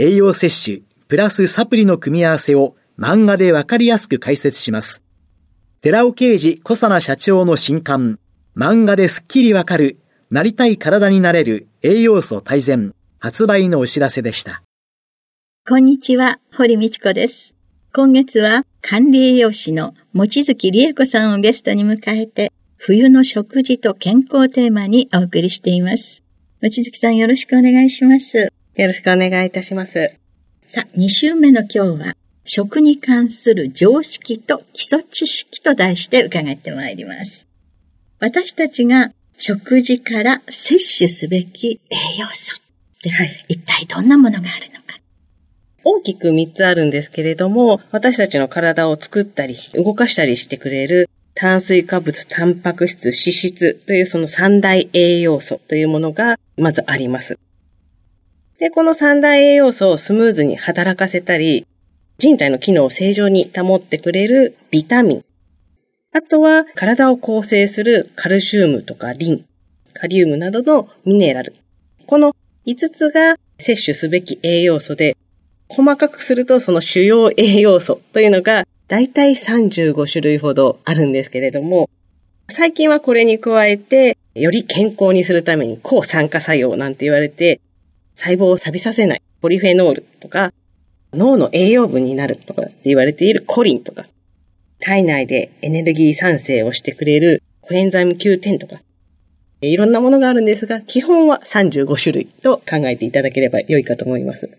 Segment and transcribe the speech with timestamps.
[0.00, 5.02] 栄養摂取、プラスサプリの組み合わせを漫画でわかりやすく解説します。
[5.80, 8.20] 寺尾啓治小佐奈社長の新刊、
[8.56, 9.98] 漫画ですっきりわかる、
[10.30, 14.62] なりたい体になれる栄養素大全、発売のお知らせでした。
[15.68, 17.56] こんにちは、堀道子です。
[17.92, 26.22] 今月は管理栄養士の望月理恵子さんをゲストに迎えて、冬の食事と健康テーマにお送りしています。
[26.60, 28.52] 望月さんよろしくお願いします。
[28.78, 30.16] よろしくお願いいたします。
[30.66, 37.46] さあ、2週目の今日は、食に関する常識と基礎知識と題して伺ってまいります。
[38.20, 44.78] 私たちが食事から摂取すべき栄養素って、はい、一体どんなものがあるの
[45.90, 57.38] 大きく3つあるんですけれども、私たちの体を作ったり、動かしたりしてくれる炭水化物、タンパク質、脂質というその三大栄養素というものがまずあります。
[58.58, 61.64] で、この三大栄養素をスムーズに働かせたり、
[62.18, 65.24] 人体の機能を正常に保ってくれるビタミン。
[66.12, 69.44] あとは体を構成するカルシウムとかリン、
[69.94, 71.54] カリウムなどのミネラル。
[72.06, 72.34] この
[72.66, 75.16] 5つが摂取すべき栄養素で、
[75.68, 81.88] 細かくするとその主要栄養素というのがだいたい35種類ほどあるんですけれども、
[82.50, 87.60] 最近はこれに加えて、より健康にするために抗酸化作用なんて言われて、
[88.18, 89.22] 細胞を錆びさせない。
[89.40, 90.52] ポリフェノールとか、
[91.14, 94.06] 脳の栄養分になるとかって言われているコリンとか、
[94.80, 98.82] 体内でエネルギー産生をしてくれるコエンザイム Q10 とか、
[99.60, 104.50] いろんなものがあるんですが、基本は35種類と考えていただければ良いかと思います。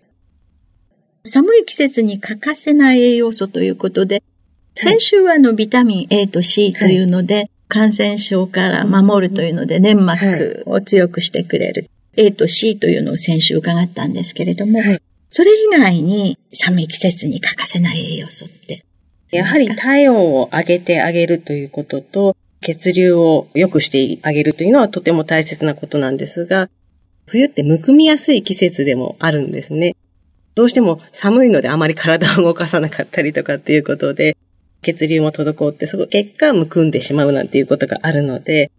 [1.24, 4.22] 寒い季節に欠かせない栄養素ということで、
[4.74, 18.84] 先週はあのビタミン A と C というので、はい、感染症から守るというので粘膜を強くしてくれる、はい、A と C というのを先週伺ったんですけれども、はい、それ以外に寒い季節に欠かせない栄養素って
[19.30, 26.68] やはり体温を上げてあげるということと、血流を良くしてあげるというのはとても大切なことなんですが、
[27.26, 29.94] 冬ってむくみやすい季節でもあるんですね。
[30.56, 34.36] どうしても寒いのであまり体を動かさなかったりとかっていうことで、
[34.82, 38.72] 血流も滞って、そこ結果むくんでしまうなんていうことがあるので、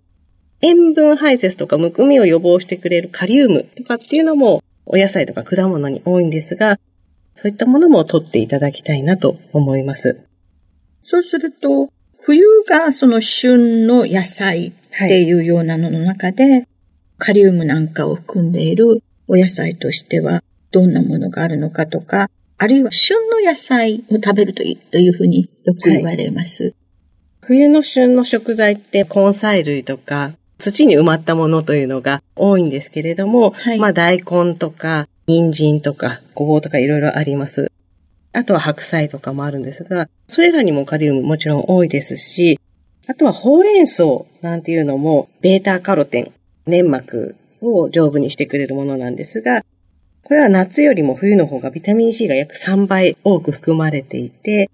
[0.62, 6.80] 塩分排泄とかむくみを予防してくれるカリウムとかっていうのもお野菜とか果物に多いんですが、
[7.36, 10.28] そういったものも取っていただきたいなと思います。
[11.04, 11.90] そうすると、
[12.20, 14.74] 冬がその旬の野菜っ
[15.08, 16.68] ていうようなのの中で、はい、
[17.18, 26.64] カリウムなんかを含んでいるお野菜としては、どんなものがあるのかとか、あるいは旬の野菜を食べるといいというふうによく言われます。
[26.64, 26.74] はい、
[27.42, 37.72] 冬の旬の食材って根菜類とか土に埋まったものというのが多いんですけれども、はい、まあ大根とか人参とかごぼうとかいろいろあります。
[38.34, 42.60] あとは白菜とかもあるんですが、それらにもカリウムもちろん多いですし、
[43.08, 44.04] あとはほうれん草
[44.42, 46.32] なんていうのもベータカロテン、
[46.66, 49.64] 粘膜を丈夫にしてくれるものなんですが、
[50.24, 54.70] これは夏よりも冬の方がビタミン C が約3倍多く含まれていて、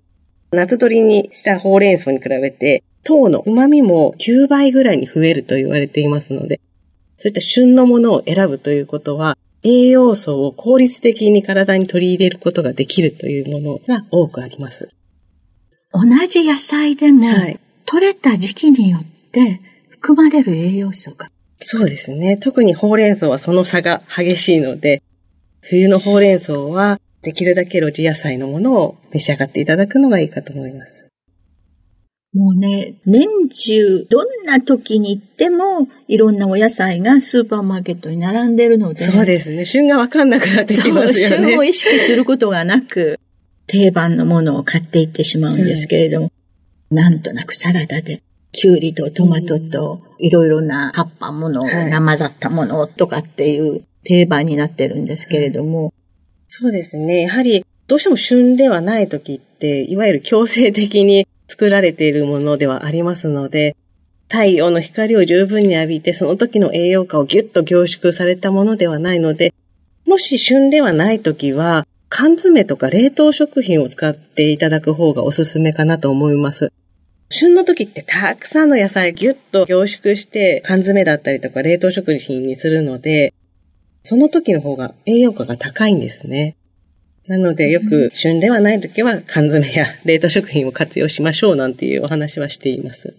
[0.51, 6.59] 夏取りにしたほうれん草に比べて、糖の旨味も9倍ぐらいに増えると言われていますので、
[7.19, 14.89] そういった旬のものを選ぶということは、栄養素を効率的に体に取り入れることができるというものが多くあります。
[15.93, 21.29] 同じ野菜でも、はい、取れた時期によって含まれる栄養素が。
[21.61, 22.35] そうですね。
[22.35, 25.01] 特にほうれん草はその差が激しいので、
[25.61, 31.07] 冬のほうれん草は、できるだけ露地野菜のものを召し上がっていただくのがいいかと思います。
[32.37, 39.05] もうね、年中、どんな時に行っても、いろんなお野菜がスーパーマーケットに並んでるので。
[39.05, 39.65] そうですね。
[39.65, 41.47] 旬がわかんなくなってきますよね。
[41.47, 43.19] 旬を意識することがなく、
[43.65, 46.31] 定番のものを買っていってしまうんですけれども、
[46.91, 55.91] うん、なんとなくサラダで、キュウリとトマトといろいろな葉っぱものが混ざったものとかっていう定番になってるんですけれども。
[56.47, 57.23] そうですね。
[57.23, 63.75] やはりどうしても旬ではない時って、いわゆる強制的に作られているものではありますので、
[64.29, 69.53] 太陽の光を十分に浴びて、その時の栄養価をギュッと凝縮されたものではないので、
[70.05, 76.71] もし旬ではない時は、缶詰とか冷凍食品を使っていただく方がおすすめかなと思います。
[77.29, 83.33] 旬の時ってたくさんの野菜ギュッと凝縮して缶詰だったりとか冷凍食品にするので、
[84.03, 86.55] その時の方が栄養価が高いんですね。
[87.27, 93.15] なのでよく旬ではない時は缶詰や冷凍食品を活用しましょうなんていうお話はしています。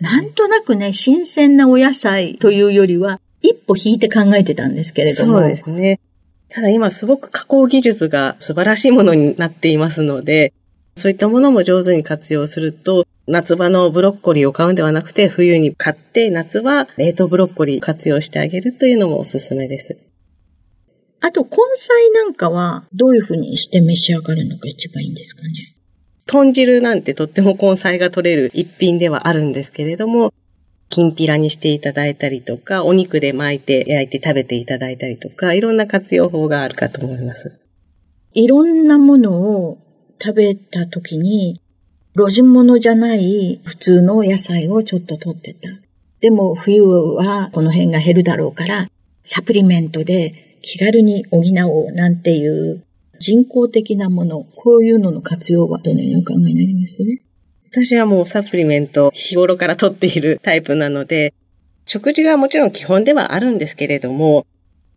[0.00, 5.40] なんとなくね、新鮮なお野菜というよりは、一歩引いて考えてたんですけれども。
[5.40, 6.00] そうですね。
[6.48, 10.52] ただ今すごく加工技術が素晴らしいものになっていますので、
[10.96, 19.98] そういったものも上手に活用すると、夏場のブロッコリーを買うんではなくて、冬に買って、夏は冷凍ブロッコリー活用してあげるというのもおすすめです。
[21.22, 25.76] あと、根菜なんかは、どういうふうにして召し上がるのが一番いいんですかね？
[26.26, 30.32] 豚汁なんてとっても根菜が取れる一品ではあるんですけれども、
[30.88, 37.52] きんぴらにしていただいたりとか、お肉で巻いて焼いて食べていただいたりとか、いろんな活用法があるかと思います。
[38.32, 39.78] いろんなものを
[40.22, 41.60] 食べた時に、
[42.16, 45.68] 路地物じゃない普通の野菜をちょっと取ってた。
[46.20, 48.88] でも冬はこの辺が減るだろうから、
[49.22, 52.84] サプリメントで気軽に補おうなんていう
[53.18, 57.02] 人工的なもの、こういうのの活用はどのようにお考えになります？
[57.04, 57.20] ね
[57.70, 61.32] 私はもうサプリメント日頃から取っているタイプなので、
[61.86, 64.46] 食事がもちろん基本ではあるんですけれども、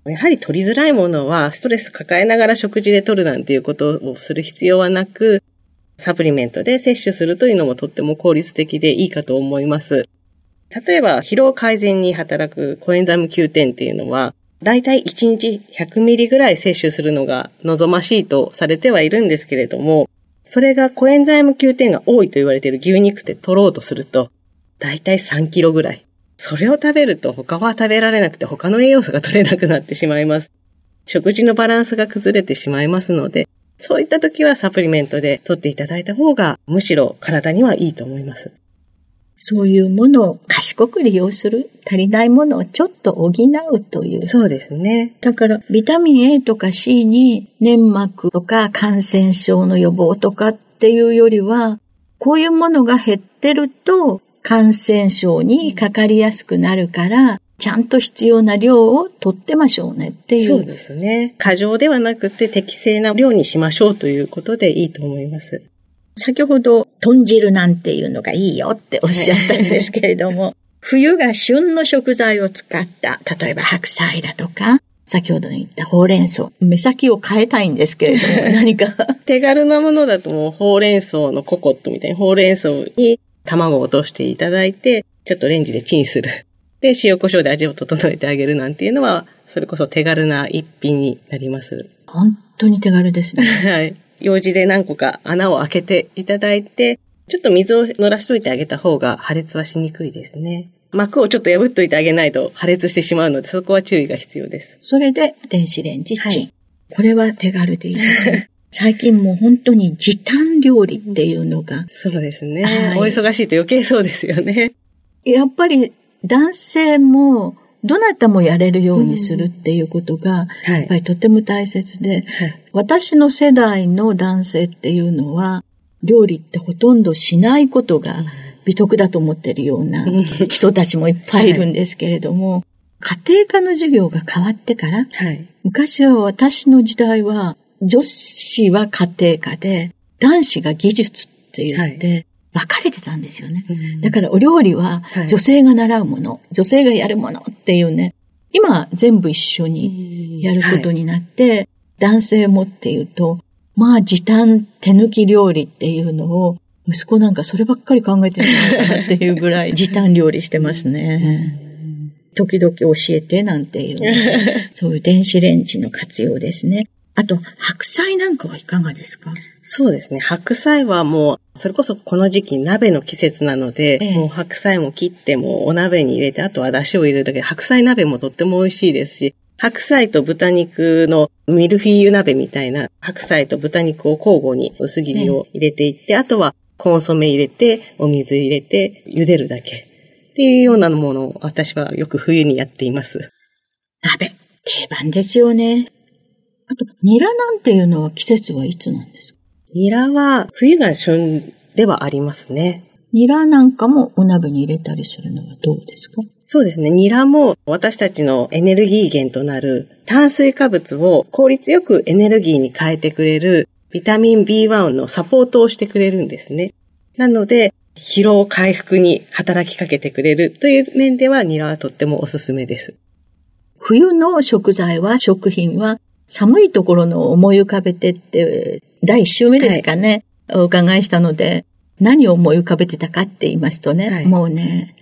[0.05, 5.43] やはり取りづらいものはストレス抱えながら食事で取るなんていうことをする必要はなく、
[5.97, 10.09] サプリメントで摂取するというのもとっても効率的でいいかと思います。
[10.85, 14.33] 例えば、疲労改善に働くコエンザイム Q10 っていうのは、
[14.63, 20.09] だいたい1日100ミリぐらい摂取するのが望ましいとされてはいるんですけれども、
[20.45, 24.31] それがコエンザイム Q10 が多いと言われている牛肉って取ろうとすると、
[24.79, 26.05] だいたい3キロぐらい。
[26.37, 30.51] それを食べると他は食べられなくて他の栄養素が取れなくなってしまいます。
[31.05, 38.51] 食事のバランスが崩れてしまいますので、そういった時はサプリメントで取っていただいた方がむしろ体にはいいと思います。
[39.45, 41.69] そういうものを賢く利用する。
[41.85, 44.25] 足りないものをちょっと補うという。
[44.25, 45.15] そうですね。
[45.19, 51.81] だから、ビタミン A とか C に粘膜とか感染症の予防とかっていうよりは、
[52.19, 60.47] こういうものが減ってると、感染症にかかりやすくなるから、ちゃんと必要な量を取ってましょうねっていう。
[60.47, 61.35] そうですね。
[61.37, 65.63] 過剰ではなくて適正な量にしましょうということでいいと思います。
[66.15, 76.51] 先ほど、豚汁なんていうのがいいよっておっしゃったんですけれども、 冬が旬の食材を使った、例えば白菜だとか、先ほど言ったほうれん草。
[76.59, 78.87] 目先を変えたいんですけれども、 何か。
[79.25, 86.29] 手軽なものだともうほうれん草のココットみたいにほうれん草に卵を落としていただいて、ちょっとレンジでチンする。
[86.81, 91.89] で、塩コショウで味を整えてあげるなんていうのは、それこそ手軽な一品になります。
[92.07, 93.43] 本当に手軽ですね。
[93.69, 93.95] はい。
[94.23, 100.69] 用事で何個か穴を開けていただいて、ちょっと水を乗らしといてあげた方が破裂はしにくいですね。
[100.93, 104.77] 膜をちょっと破っといてあげないと破裂してしまうので、そこは注意が必要です。
[104.79, 106.23] それで、電子レンジチン。
[106.23, 106.53] はい、
[106.95, 108.49] これは手軽でいいですね。
[108.71, 111.85] 最近もう本当に時短料理っていうのが。
[111.89, 112.63] そうですね。
[112.63, 114.71] はい、お忙しいと余計そうですよね。
[115.25, 115.91] やっぱり
[116.23, 125.63] 男性もどなたもやれるようにするっていうことが、やっぱりとても大切で、はい、私の世代の男性っていうのは、
[126.01, 128.15] 料理ってほとんどしないことが
[128.65, 130.05] 美徳だと思ってるような
[130.49, 132.63] 人たちもいっぱいいるんですけれども、
[132.99, 143.65] はい、家庭科の授業が変わってから、はい、昔は私の時代は女子は家庭科で、男子が技術って言って、分かれてたんですよね。
[144.01, 148.13] だからお料理は女性が習うもの、女性がやるものっていうね、
[148.51, 151.67] 今全部一緒にやることになって、
[151.99, 153.39] 男性もっていうと、
[153.75, 156.57] まあ時短手抜き料理っていうのを、
[156.87, 161.59] 息子なんかそればっかり考えてるのかなっていうぐらい 時短料理してますね。
[162.35, 163.97] 時々教えてなんていう、
[164.73, 166.87] そういう電子レンジの活用ですね。
[167.15, 169.31] あと、白菜なんかはいかがですか？
[169.65, 170.19] そうですね。
[170.19, 189.87] 白菜はもうそれこそこの時期鍋の季節なので、ええもう白菜も切ってもうお鍋に入れて、あとは出汁を入れるだけで、白菜鍋もとっても美味しいですし、白菜と豚肉のミルフィーユ鍋みたいな白菜と豚肉を交互に薄切りを入れていって、あとはコンソメ入れて、お水入れて、茹でるだけ。
[190.31, 193.29] っていうようなものを私はよく冬にやっています。
[194.01, 195.87] 鍋、定番ですよね。
[196.67, 199.32] あと、ニラなんていうのは季節はいつなんですか？
[199.75, 202.83] ニラは冬が旬ではありますね。
[203.11, 206.21] ニラなんかもお鍋に入れたりするのはどうですか？
[206.45, 206.91] そうですね。
[206.91, 216.73] ニラも私たちのエネルギー源となる炭水化物を効率よくエネルギーに変えてくれるビタミン B1 のサポートをしてくれるんですね。
[217.17, 222.95] なので、疲労回復に働きかけてくれるという面ではニラはとってもおすすめです。
[223.79, 231.65] 冬の食材は、食品は、寒いところの思い浮かべてって、第一週目ですかね、お伺いしたので、
[231.99, 234.25] 何を思い浮かべてたかって言いますとね、はい。
[234.25, 234.95] もうね、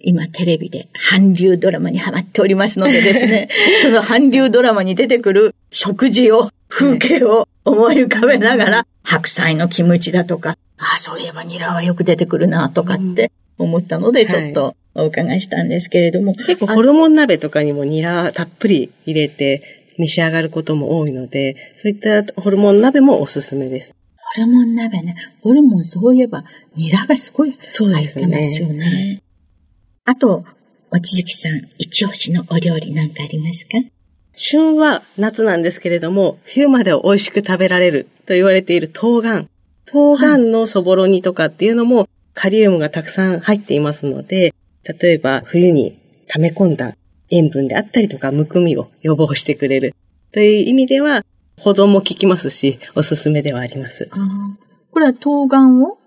[0.00, 3.48] 今テレビで韓流ドラマにハマっておりますのでですね、
[3.80, 16.34] その韓流ドラマに出てくる食事を、風景を思い浮かべながら、白菜のキムチだとか、ああ、そういえばニラはよく出てくるなとかって思ったので、ちょっとお伺いしたんですけれども。
[16.34, 23.94] 結構ホルモン鍋とかにもニラたっぷり入れて召し上がることも多いので、そういったホルモン鍋もおすすめです。
[24.36, 25.16] ホルモン鍋ね。
[25.42, 29.22] ホルモンそういえば、ニラがすごいそう入ってますよね。
[30.04, 30.44] あと、
[30.90, 33.72] おちづきさん、一押しのお料理なんかありますか？
[34.36, 39.46] 旬は夏なんですけれども、冬までは美味しく食べられると言われている冬瓜。
[39.86, 44.52] 冬瓜のそぼろ煮とかっていうのもカリウムがたくさん入っていますので、
[44.84, 45.98] 例えば冬に
[46.28, 46.96] 溜め込んだ
[47.30, 49.94] 塩分であったりとかむくみを予防してくれる
[50.32, 51.24] という意味では
[51.60, 54.10] 保存も効きますし、おすすめではあります。
[54.90, 55.98] これは冬瓜を？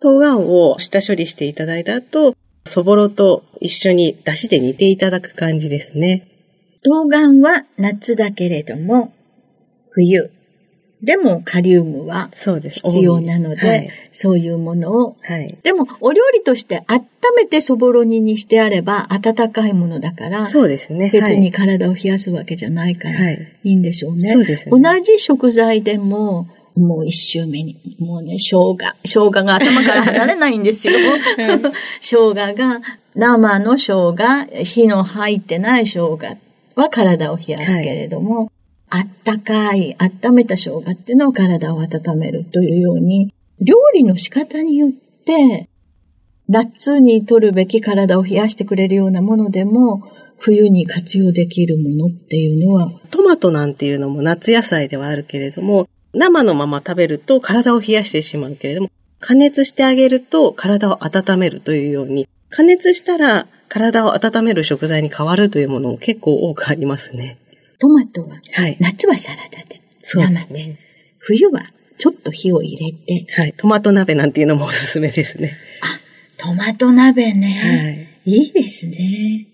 [0.00, 6.28] 冬瓜を下処理していただいた後、そぼろと一緒に出汁で煮ていただく感じですね。
[6.82, 9.14] 冬瓜は夏だけれども、
[9.90, 10.32] 冬。
[11.02, 12.30] でもカリウムは。
[12.32, 13.90] 必要なので、はい。
[14.12, 15.16] そういうものを。
[15.22, 15.58] はい。
[15.62, 17.04] でも、お料理として温
[17.36, 21.10] めてそぼろ煮にしてあれば、温かいものだから、そうですね。
[21.12, 24.32] 別に体を冷やすわけじゃないから、はいいいんでしょうね。
[24.32, 28.76] そうですね同じ食材でも、もう一周目に、もうね、生姜。
[29.04, 30.94] 生姜が頭から離れないんですよ。
[32.00, 32.80] 生姜が、
[33.14, 36.18] 生の生姜、火の入ってない生姜
[36.74, 38.50] は体を冷やすけれども、
[38.88, 45.68] あったかい、温めた生姜っていうのは体を温めるというように、料理の仕方によって、
[46.48, 50.02] 夏に取るべき体を冷やしてくれるようなものでも、
[50.38, 67.38] 冬に活用できるものっていうのは、トマトなんていうのも夏野菜ではあるけれども、生のまま食べると体を冷やしてしまうけれども、加熱してあげると体を温めるというように、加熱したら体を温める食材に変わるというものも結構多くありますね。
[67.78, 68.76] トマトは、はい。
[68.80, 70.78] 夏はサラダで、そうですね。
[71.18, 73.54] 冬はちょっと火を入れて、はい。
[73.56, 75.52] トマト鍋なんていうのもおすすめですね。
[76.38, 78.20] トマト鍋はね。
[78.24, 78.36] い。
[78.36, 79.46] いいですね。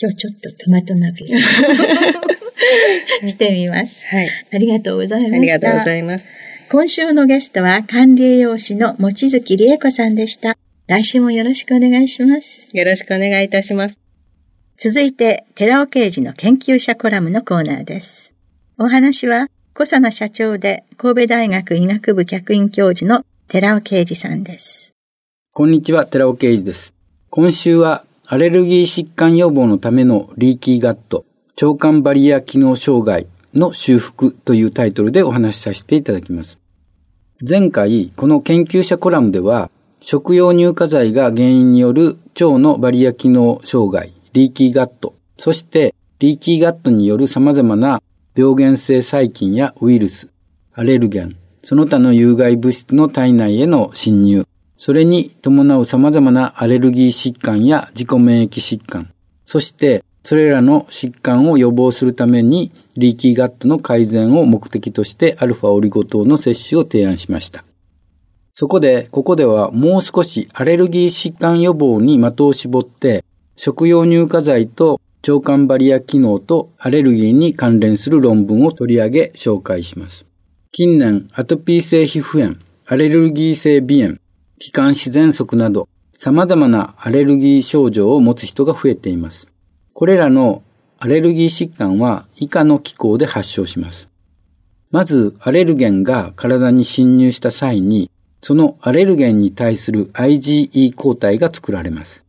[0.00, 1.26] 今日ちょっとトマト鍋
[3.26, 4.06] してみます。
[4.06, 4.30] はい。
[4.52, 5.36] ありがとうございました。
[5.36, 6.26] ありがとうございます。
[6.70, 10.56] 今週のゲストは管理栄養士の望月理恵子さんでした。
[10.86, 12.70] 来週もよろしくお願いします。
[12.76, 14.07] よろしくお願いいたします。
[14.80, 18.32] 続いて、寺尾刑事の研究者コラムのコーナーです。
[18.78, 24.94] お話は、小佐奈社長で神戸大学医学部客員教授の寺尾啓二さんです。
[25.52, 26.94] こんにちは、寺尾啓二です。
[27.28, 31.24] 今週は、アレルギー疾患予防のためのリーキーガット、
[31.60, 36.56] 腸管バリア機能障害の修復というタイトルでお話しさせていただきます。
[37.40, 48.00] 前回、この研究者コラムでは、食用乳化剤が原因による腸のバリア機能障害、リーキーガット、そしてリーキーガットによる様々な
[48.36, 50.28] 病原性細菌やウイルス、
[50.74, 59.12] アレルゲン、その他の有害物質の体内への侵入、それに伴う様々なアレルギー疾患や自己免疫疾患、
[59.44, 67.64] そしてそれらの疾患を予防するためにリーキーガットの改善を目的としてアルファオリゴ糖の摂取を提案しました。
[68.54, 73.24] そこで、ここではもう少しアレルギー疾患予防に的を絞って、
[73.60, 80.24] 食用乳化剤と腸管バリア機能とアレルギーに関連する論文を取り上げ紹介します。
[80.70, 82.54] 近年、アトピー性皮膚炎、
[82.86, 84.18] アレルギー性鼻炎、
[84.60, 89.48] 気管支喘息など、様々なアレルギー症状を持つ人が増えています。
[89.92, 90.62] これらの
[91.00, 94.08] アレルギー疾患は以下の機構で発症します。
[94.92, 98.08] まず、アレルゲンが体に侵入した際に、
[98.40, 102.22] そのアレルゲンに対する IgE 抗体が作られます。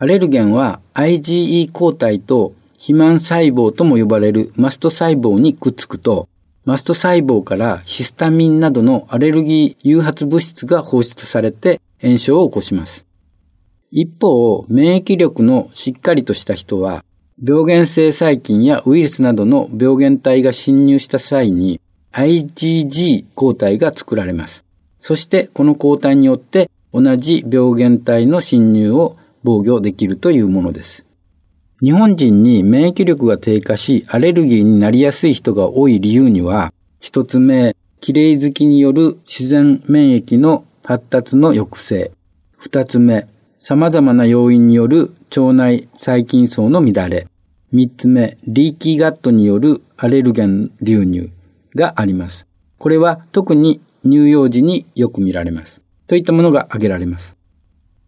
[0.00, 6.28] アレルゲンは IgE 抗体と肥満細胞とも呼ばれるマスト細胞にくっつくと、
[6.64, 13.06] マスト細胞からヒスタミンなどのアレルギー誘発物質が放出されて炎症を起こします。
[13.90, 17.04] 一方、免疫力のしっかりとした人は、
[17.42, 21.80] 病原性細菌やウイルスなどの病原体が侵入した際に
[22.12, 24.64] IgG 抗体が作られます。
[25.00, 31.06] そしてこの抗体によって同じ病原体の侵入を防御できるというものです。
[31.80, 42.12] 日本人に免疫力が低下しアレルギーになりやすい人が多い理由には、一つ目、綺麗好きによる自然免疫の発達の抑制。
[42.56, 43.28] 二つ目、
[43.60, 47.28] 様々な要因による腸内細菌層の乱れ。
[47.70, 51.30] 三つ目、リーキーガットによるアレルゲン流入
[51.76, 52.46] があります。
[52.78, 55.80] これは特に乳幼児によく見られます。
[56.08, 57.37] といったものが挙げられます。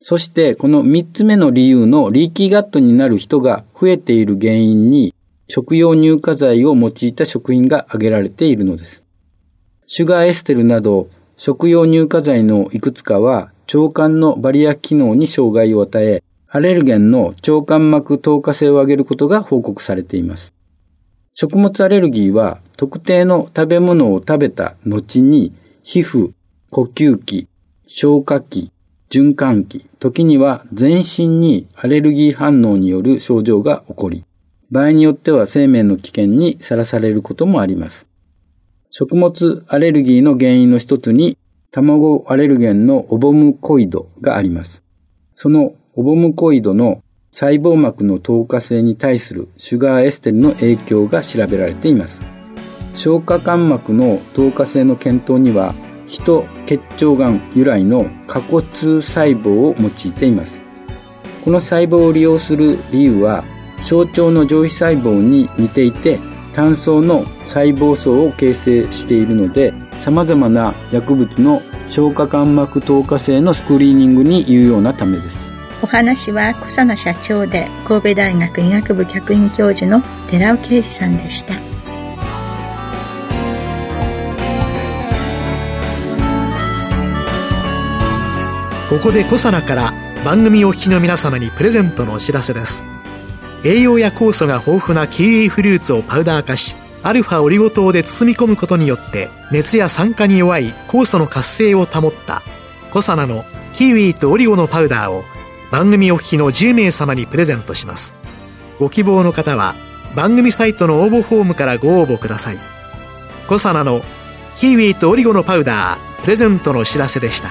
[0.01, 5.15] そしてこの三つ目の理由のリーキーガットになる人が増えている原因に
[5.49, 9.03] 食用乳化剤を用いた食品が挙げられているのです。
[9.87, 20.53] シュガーエステルなど食用乳化剤のいくつかは腸管のバリア機能に障害を与え、アレルゲンの腸管膜透過性を上げることが報告されています。
[21.35, 26.33] 食物アレルギーは特定の食べ物を食べた後に皮膚、
[26.71, 27.49] 呼吸器、
[27.87, 28.73] 消化器、
[29.11, 34.25] 循環器、時には全身にアレルギー反応による症状が起こり、
[34.71, 38.07] 場合によっては生命の危険にさらされることもあります。
[38.91, 41.37] 食物アレルギーの原因の一つに
[41.73, 44.83] 卵アレルゲンのオボムコイドがあります。
[45.35, 47.03] そのオボムコイドの
[47.33, 52.23] 細胞膜の透過性に対するシュガーエステルの影響が調べられています。
[52.95, 55.75] 消化管膜の透過性の検討には、
[56.07, 58.63] 人結腸がん由来の過骨
[59.03, 60.61] 細胞を用いています。
[61.45, 63.43] この細胞を利用する理由は、
[63.83, 66.21] 小腸の上皮細胞に似ていて、
[66.53, 75.51] 単層の細胞層を形成しているので、様々な薬物の消化管膜透過性のスクリーニングに有用なためです。
[75.83, 81.70] お話は小佐野社長で神戸大学医学部客員教授の寺尾啓二さんでした。
[88.91, 89.93] ここで小佐奈から
[90.25, 92.85] 番組お聞きの皆様にプレゼントのお知らせです。
[93.63, 96.75] 栄養や酵素が豊富なキウイフルーツをパウダー化し、
[97.05, 102.43] アルファオリゴ糖で包み込むことによって熱や酸化に弱い酵素の活性を保った。
[102.93, 105.23] コサナのキウイとオリゴのパウダーを
[105.71, 108.17] 番組お聞きの10名様にプレゼントします。
[108.81, 109.77] ご希望の方は
[110.17, 112.59] 番組サイトの応募フォームからご応募ください。
[113.47, 114.03] コサナの
[114.57, 117.51] キウイとオリゴのパウダープレゼントのお知らせでした。